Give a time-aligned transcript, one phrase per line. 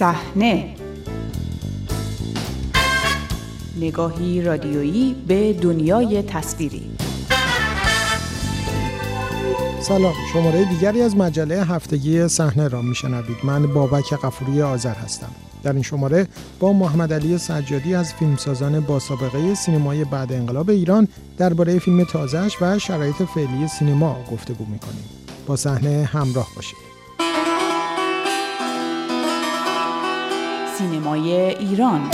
[0.00, 0.74] صحنه.
[3.80, 6.90] نگاهی رادیویی به دنیای تصویری.
[9.80, 10.14] سلام.
[10.32, 13.36] شماره دیگری از مجله هفتگی صحنه را میشنوید.
[13.44, 15.30] من بابک قفوری آذر هستم.
[15.62, 16.28] در این شماره
[16.58, 22.62] با محمد علی سجادی از فیلمسازان با سابقه سینمای بعد انقلاب ایران درباره فیلم تازهش
[22.62, 25.04] و شرایط فعلی سینما گفتگو می‌کنیم.
[25.46, 26.89] با صحنه همراه باشید.
[30.80, 32.10] سینمای ایران.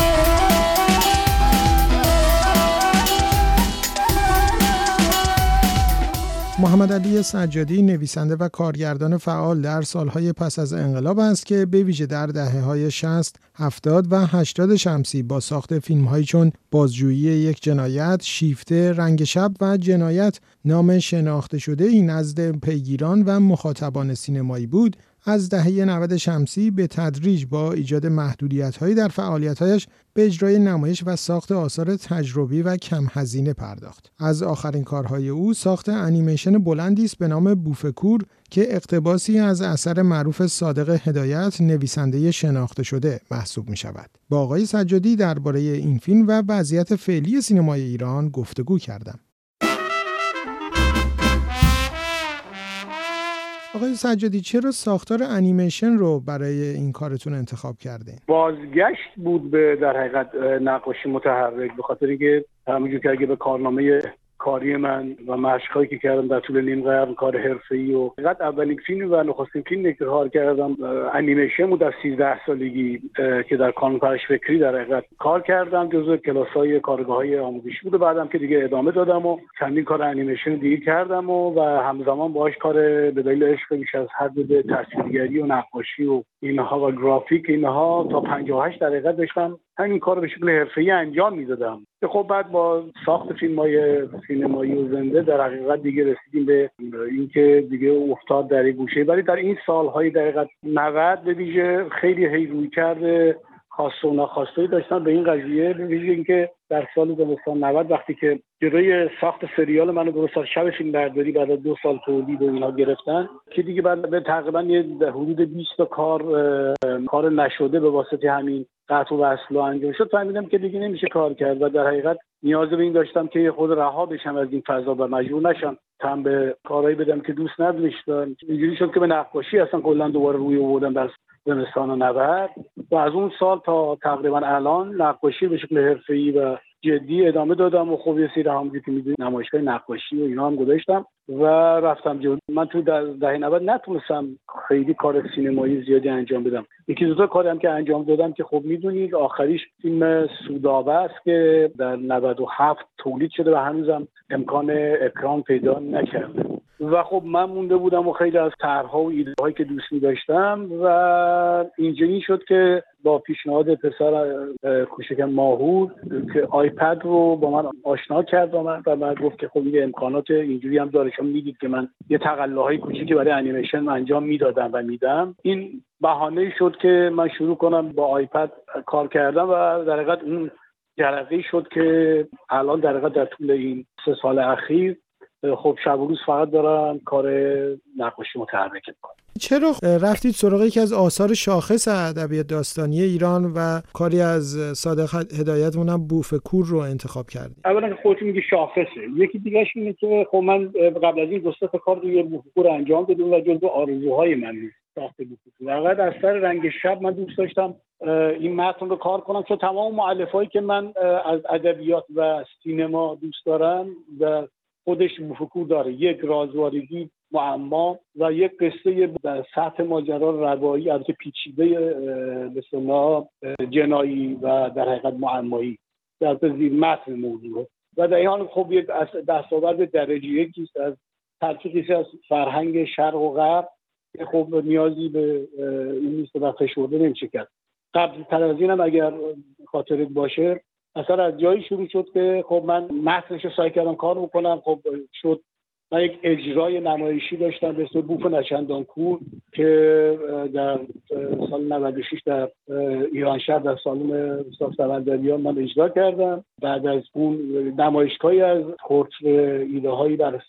[6.59, 11.83] محمد علی سجادی نویسنده و کارگردان فعال در سالهای پس از انقلاب است که به
[11.83, 17.19] ویژه در دهه های 60 70 و 80 شمسی با ساخت فیلم هایی چون بازجویی
[17.21, 24.15] یک جنایت، شیفته، رنگ شب و جنایت نام شناخته شده این نزد پیگیران و مخاطبان
[24.15, 24.97] سینمایی بود.
[25.29, 31.17] از دهه 90 شمسی به تدریج با ایجاد محدودیت‌هایی در فعالیت‌هایش به اجرای نمایش و
[31.17, 34.13] ساخت آثار تجربی و کم هزینه پرداخت.
[34.19, 40.03] از آخرین کارهای او ساخت انیمیشن بلندی است به نام بوفکور که اقتباسی از اثر
[40.03, 44.11] معروف صادق هدایت نویسنده شناخته شده محسوب می شود.
[44.29, 49.19] با آقای سجادی درباره این فیلم و وضعیت فعلی سینمای ایران گفتگو کردم.
[53.77, 59.97] آقای سجادی چرا ساختار انیمیشن رو برای این کارتون انتخاب کردین؟ بازگشت بود به در
[59.97, 64.01] حقیقت نقاشی متحرک به خاطر اینکه همونجور که اگه به کارنامه
[64.47, 68.77] کاری من و مشقهایی که کردم در طول نیم قرن کار حرفه‌ای و فقط اولین
[68.87, 70.77] فیلم و نخستین فیلم که کار کردم
[71.15, 73.01] انیمیشن بود از 13 سالگی
[73.49, 77.99] که در کانون پرش فکری در حقیقت کار کردم جزو کلاس‌های کارگاه‌های آموزشی بود و
[77.99, 82.57] بعدم که دیگه ادامه دادم و چندین کار انیمیشن دیگه کردم و, و همزمان باهاش
[82.57, 82.75] کار
[83.11, 88.09] به دلیل عشق بیش از حد به تصویرگری و نقاشی و اینها و گرافیک اینها
[88.11, 89.59] تا 58 دقیقه داشتم.
[89.79, 91.87] همین کار به شکل حرفه‌ای انجام می‌دادم.
[92.01, 96.71] که خب بعد با ساخت فیلم های سینمایی و زنده در حقیقت دیگه رسیدیم به
[97.11, 99.03] اینکه دیگه افتاد در گوشه.
[99.03, 103.37] ولی در این سالهای دقیقت 90 به ویژه خیلی هی روی کرده
[103.69, 105.73] خواسته و ناخواسته داشتن به این قضیه.
[105.73, 110.47] به ویژه اینکه در سال زمستان 90 وقتی که جلوی ساخت سریال منو درست سال
[110.55, 114.63] شب فیلم برداری بعد دو سال تولید و اینا گرفتن که دیگه بعد به تقریبا
[114.63, 116.23] یه حدود 20 کار
[117.07, 121.35] کار نشده به واسطه همین قطع و وصل انجام شد فهمیدم که دیگه نمیشه کار
[121.35, 124.95] کرد و در حقیقت نیاز به این داشتم که خود رها بشم از این فضا
[124.95, 125.77] و مجبور نشم.
[126.01, 130.39] تم به کارهایی بدم که دوست نداشتم اینجوری شد که به نقاشی اصلا کلا دوباره
[130.39, 131.11] روی آوردم در
[131.45, 132.51] زمستان 90
[132.91, 137.93] و از اون سال تا تقریبا الان نقاشی به شکل حرفه‌ای و جدی ادامه دادم
[137.93, 141.45] و خب یه سری همونجوری که می‌دونی نمایشگاه نقاشی و اینا هم گذاشتم و
[141.81, 142.37] رفتم جلو.
[142.49, 144.27] من تو دهه 90 نتونستم
[144.69, 146.67] خیلی کار سینمایی زیادی انجام بدم.
[146.89, 151.25] یکی دو تا کاری هم که انجام دادم که خب می‌دونید آخریش فیلم سودابه است
[151.25, 154.71] که در 97 تولید شده و هنوزم امکان
[155.01, 156.43] اکران پیدا نکرده.
[156.81, 160.01] و خب من مونده بودم و خیلی از طرحها و ایده هایی که دوست می
[160.01, 160.87] داشتم و
[161.79, 164.47] اینجوری شد که با پیشنهاد پسر
[164.85, 165.95] کوچک ماهور
[166.35, 169.85] که آیپد رو با من آشنا کرد با من و من گفت که خب یه
[169.85, 171.11] امکانات اینجوری هم داره.
[171.11, 175.35] شما می‌دید که من یه تقلاهای کوچیکی برای انیمیشن انجام می‌دادم و میدم.
[175.43, 178.53] این بهانه شد که من شروع کنم با آیپد
[178.87, 180.51] کار کردم و در حقیقت اون
[180.99, 184.97] جرقه شد که الان در در طول این سه سال اخیر
[185.57, 187.27] خب شب و روز فقط دارم کار
[187.99, 189.16] نقاشی متحرک می‌کنم.
[189.37, 195.77] چرا رفتید سراغ یکی از آثار شاخص ادبیات داستانی ایران و کاری از صادق هدایت
[195.77, 199.01] هم بوفکور رو انتخاب کردید؟ اولا که خودت میگی شاخصه.
[199.17, 200.69] یکی دیگهش اینه که خب من
[201.03, 204.75] قبل از این دو سه کار روی بوفکور انجام دادم و جزو آرزوهای من نیست
[204.95, 207.75] ساخت بوفکور از سر رنگ شب من دوست داشتم
[208.41, 209.43] این متن رو کار کنم.
[209.43, 210.93] چون تمام معلفایی که من
[211.25, 213.89] از ادبیات و سینما دوست دارم
[214.21, 214.47] و
[214.85, 215.93] خودش مفکور داره.
[215.93, 221.65] یک رازوارگی معما و یک قصه در سطح ماجرا روایی البته پیچیده
[222.55, 222.63] به
[223.71, 225.79] جنایی و در حقیقت معمایی.
[226.21, 227.67] در زیر متن موضوع.
[227.97, 228.87] و در این حال خب یک
[229.29, 230.95] دستاورد درجه یکی از
[231.41, 233.69] تلفیقی از فرهنگ شرق و غرب
[234.17, 235.49] که خب نیازی به
[236.03, 237.49] این نیست و فشرده نمیشه کرد.
[237.95, 239.13] قبل تر از اینم اگر
[239.67, 240.61] خاطرت باشه
[240.97, 244.61] اصلا از جایی شروع شد که خب من متنش رو سعی کردم کار بکنم.
[244.65, 244.81] خب
[245.13, 245.41] شد
[245.93, 249.19] من یک اجرای نمایشی داشتم به اسم بوف نچندان کور
[249.53, 250.19] که
[250.55, 250.81] در
[251.51, 252.49] سال 96 در
[253.13, 256.45] ایران شهر در سالن استاد سوندریان من اجرا کردم.
[256.63, 257.37] بعد از اون
[257.79, 259.27] نمایشگاهی از پورتر
[259.73, 260.43] ایده هایی بر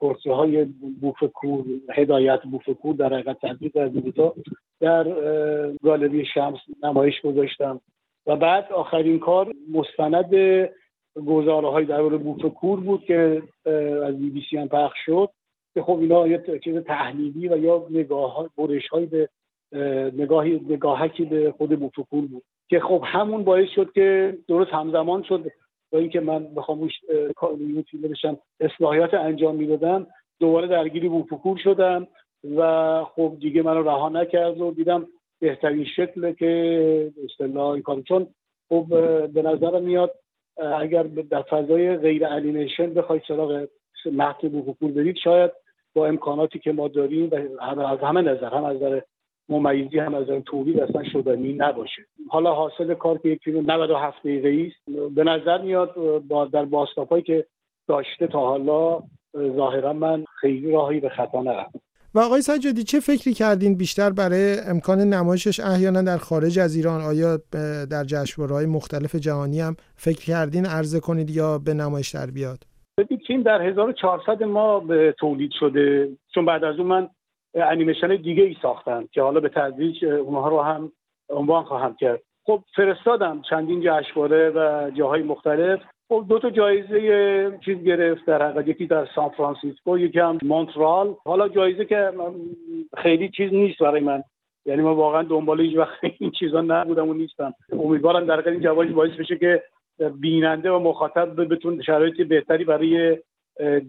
[0.00, 0.64] پرسه های
[1.00, 3.90] بوفکور هدایت بوفکور در حقیقت تبدیل در
[4.80, 5.04] در
[5.82, 7.80] گالری شمس نمایش گذاشتم.
[8.26, 10.34] و بعد آخرین کار مستند
[11.26, 13.42] گزاره های در بوفکور بود که
[14.06, 15.30] از بی بی سی هم پخش شد
[15.74, 19.28] که خب اینا یه چیز تحلیلی و یا نگاه برش های به
[20.18, 25.50] نگاهی نگاهکی به خود بوفکور بود که خب همون باعث شد که درست همزمان شد.
[25.92, 26.88] با اینکه من بخوام
[27.58, 30.06] یوتیوب بشم اصلاحیات انجام می‌دادم
[30.40, 32.06] دوباره درگیری بوفکور شدم
[32.56, 35.06] و خب دیگه منو رها نکرد و دیدم
[35.40, 38.02] بهترین شکل که اصطلاح این کار
[38.68, 38.86] خب
[39.32, 40.14] به نظر میاد
[40.58, 43.68] اگر در فضای غیر انیمیشن بخواید سراغ
[44.12, 45.50] متن بوفکور برید شاید
[45.94, 47.34] با امکاناتی که ما داریم و
[47.82, 49.00] از همه نظر هم از نظر
[49.48, 52.02] ممیزی هم از تولید اصلا شدنی نباشه.
[52.28, 55.94] حالا حاصل کار که یک فیلم 97 دقیقه است به نظر میاد
[56.28, 57.46] با در باستاپایی که
[57.88, 59.02] داشته تا حالا
[59.36, 61.80] ظاهرا من خیلی راهی به خطا نرفتم.
[62.14, 67.00] و آقای سجادی چه فکری کردین بیشتر برای امکان نمایشش احیانا در خارج از ایران؟
[67.00, 67.38] آیا
[67.90, 72.58] در جشنواره‌های مختلف جهانی هم فکر کردین عرضه کنید یا به نمایش در بیاد؟
[72.98, 74.84] ببینید فیلم در 1400 ما
[75.18, 76.08] تولید شده.
[76.34, 77.08] چون بعد از اون من
[77.54, 80.92] انیمیشن دیگه ای ساختم که حالا به تدریج اونها رو هم
[81.30, 82.20] عنوان خواهم کرد.
[82.46, 85.80] خب فرستادم چندین جشنواره و جاهای مختلف.
[86.10, 88.68] دو تا جایزه چیز گرفت در حقیقت.
[88.68, 91.14] یکی در سان فرانسیسکو یکی هم مونترال.
[91.24, 92.12] حالا جایزه که
[93.02, 94.22] خیلی چیز نیست برای من.
[94.66, 97.54] یعنی من واقعا دنبال هیچ وقت این چیزا نبودم و نیستم.
[97.72, 99.62] امیدوارم در این جوایز باعث بشه که
[100.20, 103.18] بیننده و مخاطب بتون شرایط بهتری برای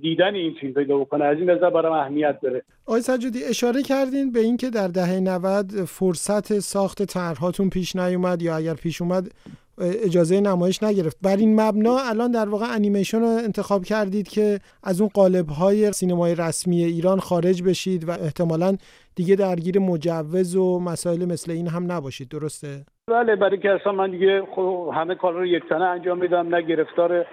[0.02, 1.26] دیدن این فیلم پیدا بکنه.
[1.26, 2.64] از این نظر برام اهمیت داره.
[2.86, 8.56] آقای سجادی اشاره کردین به اینکه در دهه 90 فرصت ساخت طرحهاتون پیش نیومد یا
[8.56, 9.32] اگر پیش اومد
[9.82, 11.18] اجازه نمایش نگرفت.
[11.22, 15.92] بر این مبنا الان در واقع انیمیشن رو انتخاب کردید که از اون قالب های
[15.92, 18.78] سینمای رسمی ایران خارج بشید و احتمالا
[19.16, 22.30] دیگه درگیر مجوز و مسائل مثل این هم نباشید.
[22.30, 26.56] درسته؟ بله برای که اصلا من دیگه خب همه کار رو یک تنه انجام میدم
[26.56, 27.26] نه گرفتار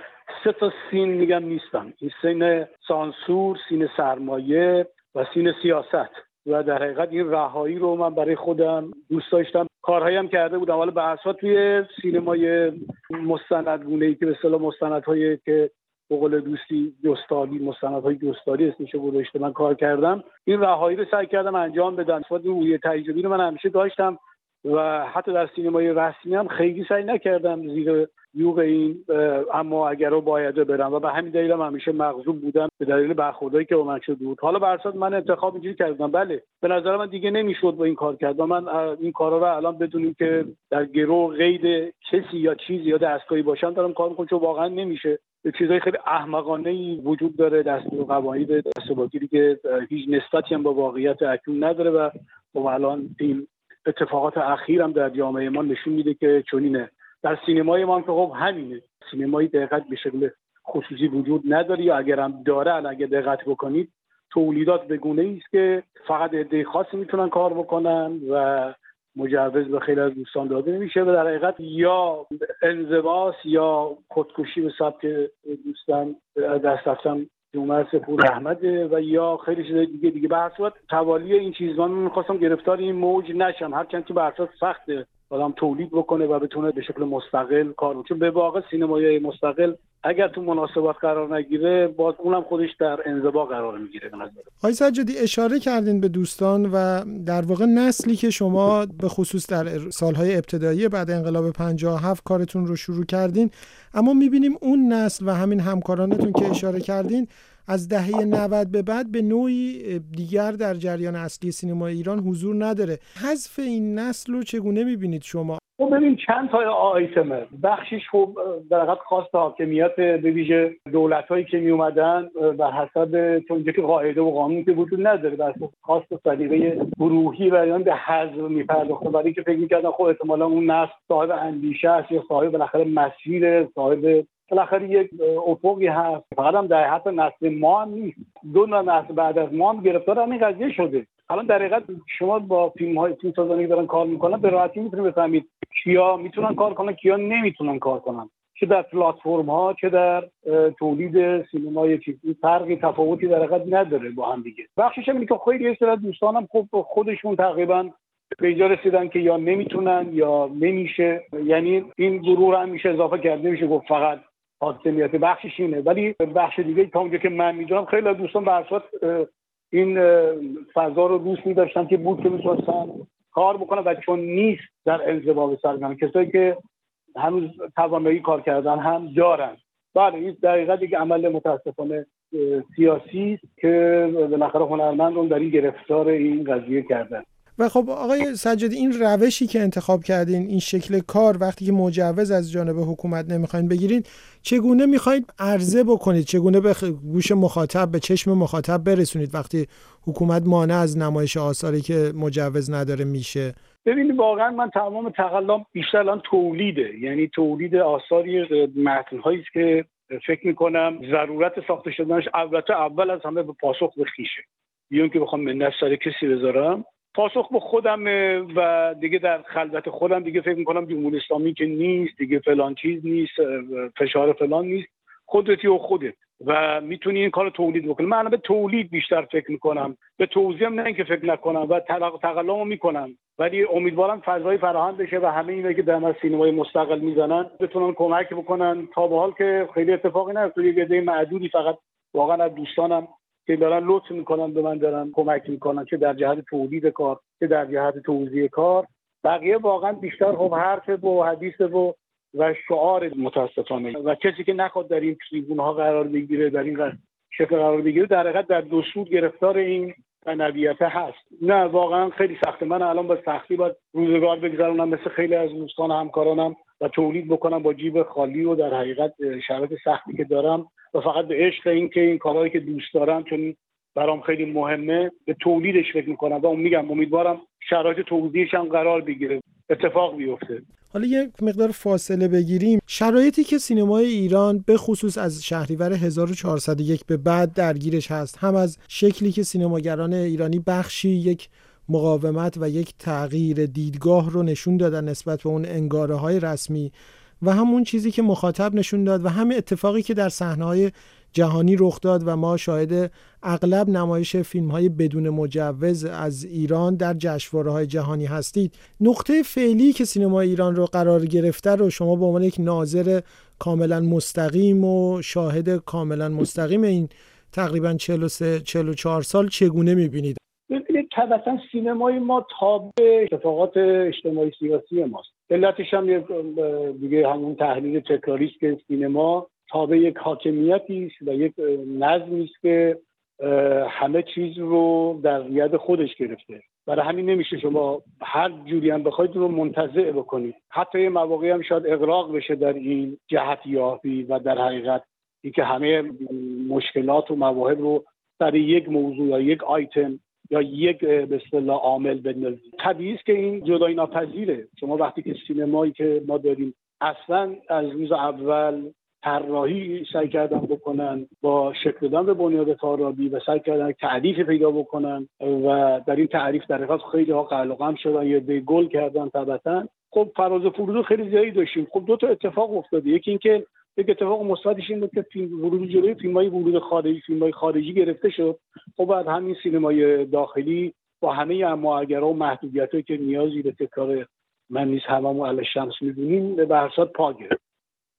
[0.44, 1.92] سه تا سین میگم نیستم.
[1.98, 6.12] این سین سانسور سین سرمایه و سین سیاست.
[6.46, 9.66] و در حقیقت این رهایی رو من برای خودم دوست داشتم.
[9.82, 10.74] کارهایی هم کرده بودم.
[10.74, 12.72] حالا به توی سینمای
[13.10, 15.70] مستندگونه ای که به اصطلاح مستندهایی که
[16.10, 20.24] به قول دوستی جستاری مستندهای جستاری اسمشو گذاشته من کار کردم.
[20.44, 22.22] این رهایی رو سعی کردم انجام بدم.
[22.30, 24.18] این روی تجربی رو من همیشه داشتم
[24.64, 29.04] و حتی در سینمای رسمی هم خیلی سعی نکردم زیر یوغ این
[29.54, 33.14] اما اگر رو بایده برم و به همین دلیل هم همیشه مغضوب بودم به دلیل
[33.14, 34.40] برخوردهایی که با من شده بود.
[34.40, 36.10] حالا برصد من انتخاب اینجوری کردم.
[36.10, 38.68] بله به نظر من دیگه نمی‌شد با این کار کرد و من
[39.00, 43.70] این کارا رو الان بدونیم که در گرو قید کسی یا چیزی یا دستگاهی باشم
[43.70, 45.18] دارم کار می‌کنم چون واقعا نمیشه.
[45.58, 50.74] چیزهای خیلی احمقانه ای وجود داره دست و قواعد دستوراتی که هیچ نسبتی هم با
[50.74, 52.10] واقعیت اکنون نداره و
[52.52, 53.46] خب الان این
[53.86, 56.90] اتفاقات اخیر در جامعه ما نشون میده که چنینه.
[57.26, 58.82] در سینمای ما هم که خب همینه.
[59.10, 60.28] سینمایی دقت به شکل
[60.66, 63.88] خصوصی وجود نداره یا اگر هم داره اگر دقت بکنید
[64.30, 68.74] تولیدات به گونه است که فقط عده خاصی می‌تونن کار بکنن و
[69.16, 71.02] مجوز به خیلی از دوستان داده نمیشه.
[71.02, 72.26] و در حقیقت یا
[72.62, 75.06] انزواس یا خودکشی به سبک
[75.64, 76.16] دوستان
[76.64, 80.50] دست رفتن جمعه سپور احمده و یا خیلی چیزای دیگه دیگه به
[80.88, 83.74] توالی این چیز من می‌خواستم گرفتار این موج نشم.
[83.74, 85.06] هرچند که به سخته.
[85.30, 89.74] آدم تولید بکنه و بتونه به شکل مستقل کار چون به واقع سینمای مستقل
[90.08, 94.10] اگر تو مناسبات قرار نگیره باز اونم خودش در انزوا قرار می‌گیره.
[94.62, 99.90] به سجادی اشاره کردین به دوستان و در واقع نسلی که شما به خصوص در
[99.90, 103.50] سالهای ابتدایی بعد انقلاب 57 کارتون رو شروع کردین
[103.94, 107.28] اما می‌بینیم اون نسل و همین همکارانتون که اشاره کردین
[107.68, 112.98] از دهه 90 به بعد به نوعی دیگر در جریان اصلی سینما ایران حضور نداره.
[113.22, 118.38] حذف این نسل رو چگونه می‌بینید شما؟ خب ببین چند تا آیتمه بخشش خب
[118.70, 122.28] در حقیقت خواست حاکمیت به ویژه دولت هایی که می اومدن
[122.58, 127.78] بر حسب چون که قاعده و قانون که وجود نداره بر خواست سلیقه گروهی و
[127.78, 129.10] به حذف میپرداختن.
[129.10, 133.66] برای اینکه فکر می‌کردن خب احتمالا اون نسل صاحب اندیشه است یا صاحب بالاخره مسیر
[133.66, 135.10] صاحب بالاخره یک
[135.46, 136.24] افقی هست.
[136.36, 138.18] فقط هم در حتی نسل ما هم نیست.
[138.54, 141.06] دو نسل بعد از ما هم گرفتار همین قضیه شده.
[141.30, 141.82] الان در حقیقت
[142.18, 145.48] شما با فیلم های فیلم سازانی که دارن کار می‌کنن به راحتی می‌تونید بفهمید
[145.82, 148.30] کیا می‌تونن کار کنن کیا نمی‌تونن کار کنن.
[148.60, 150.24] چه در پلتفرم ها چه در
[150.78, 152.36] تولید سینمای چیزی.
[152.40, 154.64] فرقی تفاوتی در حقیقت نداره با هم دیگه.
[154.76, 157.90] بخشش اینه که خیلی از دوستانم خب خودشون تقریبا
[158.38, 161.22] به اینجا رسیدن که یا نمی‌تونن یا نمیشه.
[161.44, 164.18] یعنی این گروه هم میشه اضافه کرده میشه گفت فقط
[164.60, 165.80] حادثه بخشش اینه.
[165.80, 168.82] ولی بخش دیگه تا اونجا که من می‌دونم خیلی دوستان به
[169.72, 169.98] این
[170.74, 172.86] فضا رو دوست می‌داشتن که بود که می‌تونستن
[173.32, 175.96] کار بکنن و چون نیست در انضباط سرگرم.
[175.96, 176.56] کسایی که
[177.16, 179.56] هنوز توانایی کار کردن هم دارن.
[179.94, 182.06] بله این دقیقا دیگه عمل متاسفانه
[182.76, 187.22] سیاسی که بالاخره هنرمند اون در این گرفتار این قضیه کردن.
[187.58, 192.30] و خب آقای سجادی این روشی که انتخاب کردین این شکل کار وقتی که مجوز
[192.30, 194.02] از جانب حکومت نمی‌خواین بگیرین
[194.42, 196.74] چگونه می‌خواید عرضه بکنید؟ چگونه به
[197.12, 199.66] گوش مخاطب به چشم مخاطب برسونید وقتی
[200.06, 203.54] حکومت مانع از نمایش آثاری که مجوز نداره میشه؟
[203.86, 206.98] ببینید واقعا من تمام تقلام بیشتر الان تولیده.
[206.98, 209.84] یعنی تولید آثاری متنهایی که
[210.26, 214.42] فکر می‌کنم ضرورت ساخته شدنش اول از همه به پاسخ به خیشه.
[214.90, 216.84] بیان که بخوام منت سر کسی بذارم
[217.16, 218.04] پاسخ به خودم
[218.56, 223.06] و دیگه در خلوت خودم دیگه فکر می‌کنم جمهوری اسلامی که نیست دیگه فلان چیز
[223.06, 223.32] نیست
[223.98, 224.88] فشار فلان نیست.
[225.26, 226.14] خودتی و خودت.
[226.46, 228.06] و می‌تونی این کار تولید بکنی.
[228.06, 229.96] من به تولید بیشتر فکر می‌کنم.
[230.18, 231.80] به توضیح نه اینکه فکر نکنم و
[232.22, 233.10] تقلامو می‌کنم.
[233.38, 238.28] ولی امیدوارم فضای فراهم بشه و همه اینایی که در سینمای مستقل می‌زنن بتونن کمک
[238.28, 238.88] بکنن.
[238.94, 241.76] تا به حال که خیلی اتفاقی نیفتاد یه معدودی فقط
[242.14, 243.08] واقعا از دوستانم
[243.46, 247.46] که دارن لطف می‌کنن به من دارن کمک می‌کنن چه در جهت تولید کار چه
[247.46, 248.86] در جهت توضیح کار.
[249.24, 251.94] بقیه واقعا بیشتر خب حرف و حدیث و
[252.34, 253.98] و شعار متاسفانه.
[253.98, 256.92] و کسی که نخواد در این تریبون ها قرار بگیره در این
[257.30, 259.94] شکل قرار بگیره در حقیقت در دو سود گرفتار این
[260.26, 261.18] نبیت هست.
[261.42, 262.66] نه واقعا خیلی سخته.
[262.66, 267.62] من الان با سختی باید روزگار بگذرونم مثل خیلی از دوستان همکارانم و تولید بکنم
[267.62, 269.14] با جیب خالی و در حقیقت
[269.48, 270.66] شرایط سختی که دارم.
[270.96, 273.54] و فقط به عشق این که این کارهایی که دوست دارم چون
[273.94, 279.00] برام خیلی مهمه به تولیدش فکر می‌کنم و اون میگم امیدوارم شرایط توضیحش هم قرار
[279.00, 279.40] بگیره.
[279.70, 280.62] اتفاق بیفته.
[280.92, 282.78] حالا یک مقدار فاصله بگیریم.
[282.86, 288.78] شرایطی که سینمای ایران به خصوص از شهریور 1401 به بعد درگیرش هست هم از
[288.88, 291.48] شکلی که سینماگران ایرانی بخشی یک
[291.88, 296.92] مقاومت و یک تغییر دیدگاه رو نشون دادن نسبت به اون انگاره های رسمی
[297.42, 300.92] و همون چیزی که مخاطب نشون داد و همه اتفاقی که در صحنه
[301.32, 303.12] جهانی رخ داد و ما شاهد
[303.42, 308.74] اغلب نمایش فیلم های بدون مجوز از ایران در جشنواره های جهانی هستید.
[309.00, 313.20] نقطه فعلی که سینما ایران رو قرار گرفته رو شما به عنوان یک ناظر
[313.58, 317.08] کاملا مستقیم و شاهد کاملا مستقیم این
[317.52, 320.36] تقریبا 43 44 سال چگونه می‌بینید؟
[320.70, 325.35] ببینید طبعا سینمای ما تابع اتفاقات اجتماعی سیاسی ماست.
[325.50, 326.20] علتش هم
[326.92, 331.52] دیگه همون تحلیل تکراری است که سینما تابع یک حاکمیتی است و یک
[331.98, 332.98] نظمی است که
[333.88, 336.62] همه چیز رو در ید خودش گرفته.
[336.86, 340.54] برای همین نمیشه شما هر جوری هم بخواید رو منتظع بکنید.
[340.70, 345.02] حتی یه مواقعی هم شاید اغراق بشه در این جهت یافی و در حقیقت
[345.44, 346.02] اینکه همه
[346.68, 348.04] مشکلات و مواهب رو
[348.38, 350.18] در یک موضوع یا یک آیتم
[350.50, 354.68] یا یک به اصطلاح عامل بندازید طبیعی است که این جدایی ناپذیره.
[354.80, 358.82] شما وقتی که سینمایی که ما داریم اصلا از روز اول
[359.22, 364.70] طراحی سعی کردن بکنن با شکل دادن به بنیاد تارابی و سعی کردن تعریف پیدا
[364.70, 369.86] بکنن و در این تعریف در حقیقت خیلی ها قلقم شدن یا گل کردن طبعا.
[370.10, 371.86] خب فراز و فرود خیلی زیادی داشتیم.
[371.92, 373.10] خب دو تا اتفاق افتاده.
[373.10, 377.20] یکی اینکه یک اتفاق مثبتش این بود که فیلم ورود جلوی فیلم های ورود خارجی
[377.20, 378.58] فیلم های خارجی گرفته شد.
[378.96, 384.26] خب بعد همین سینمای داخلی با همه اما و محدودیت که نیازی به تکرار
[384.70, 387.62] من نیز هممو علی شمس می‌دونیم به برسات پا گرفت.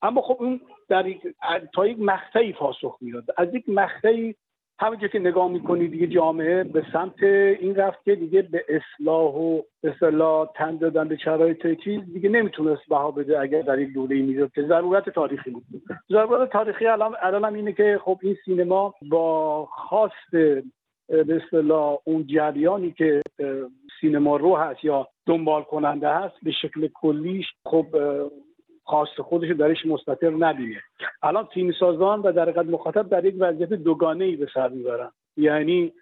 [0.02, 1.14] اما خب اون در
[1.74, 3.24] تا یک مقطعی پاسخ می‌داد.
[3.38, 4.36] از یک مقطعی
[4.80, 9.62] همونجور که نگاه می‌کنی دیگه جامعه به سمت این رفت که دیگه به اصلاح و
[9.84, 14.52] اصلاح تن دادن به شرایط چیز دیگه نمی‌تونست بها بده اگر در این دوره می‌داد
[14.52, 15.64] که ضرورت تاریخی بود.
[16.10, 20.32] ضرورت تاریخی الان الان اینه که خب این سینما با خواست
[21.10, 23.22] به اصطلاح اون جریانی که
[24.02, 27.86] سینما رو هست یا دنبال کننده هست به شکل کلیش خب
[28.88, 30.82] خواست خودش درش مستطر نبینه.
[31.24, 35.12] الان تیم سازان و در مخاطب در یک وضعیت دوگانه ای به سر می‌برن.
[35.38, 35.94] یعنی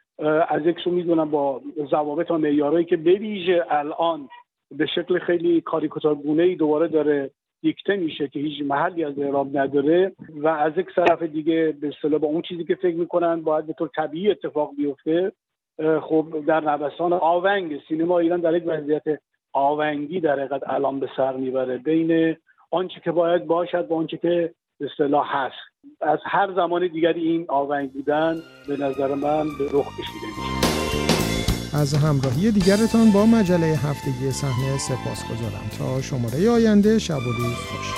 [0.50, 1.62] از یک سو می‌دونم با
[1.92, 4.30] ضوابط و معیارهایی که بویژه الان
[4.78, 10.12] به شکل خیلی کاریکاتورگونه ای دوباره داره دیکته میشه که هیچ محلی از اعراب نداره
[10.36, 13.74] و از یک طرف دیگه به اصطلاح با اون چیزی که فکر می‌کنن باید به
[13.74, 15.32] طور طبیعی اتفاق بیفته.
[16.02, 19.04] خب در نوسان آونگ سینما ایران در یک وضعیت
[19.54, 21.78] آونگی در حقیقت الان به سر می‌بره.
[21.78, 22.38] بین
[22.76, 25.56] آنچه که باید باشد و آنچه که اصطلاح هست.
[26.02, 28.36] از هر زمان دیگری این آونگ بودن
[28.68, 31.78] به نظر من به رخ کشیده میشه.
[31.78, 37.56] از همراهی دیگرتان با مجله هفتگی صحنه سپاس گذارم تا شماره آینده شب و روز
[37.56, 37.96] خوش.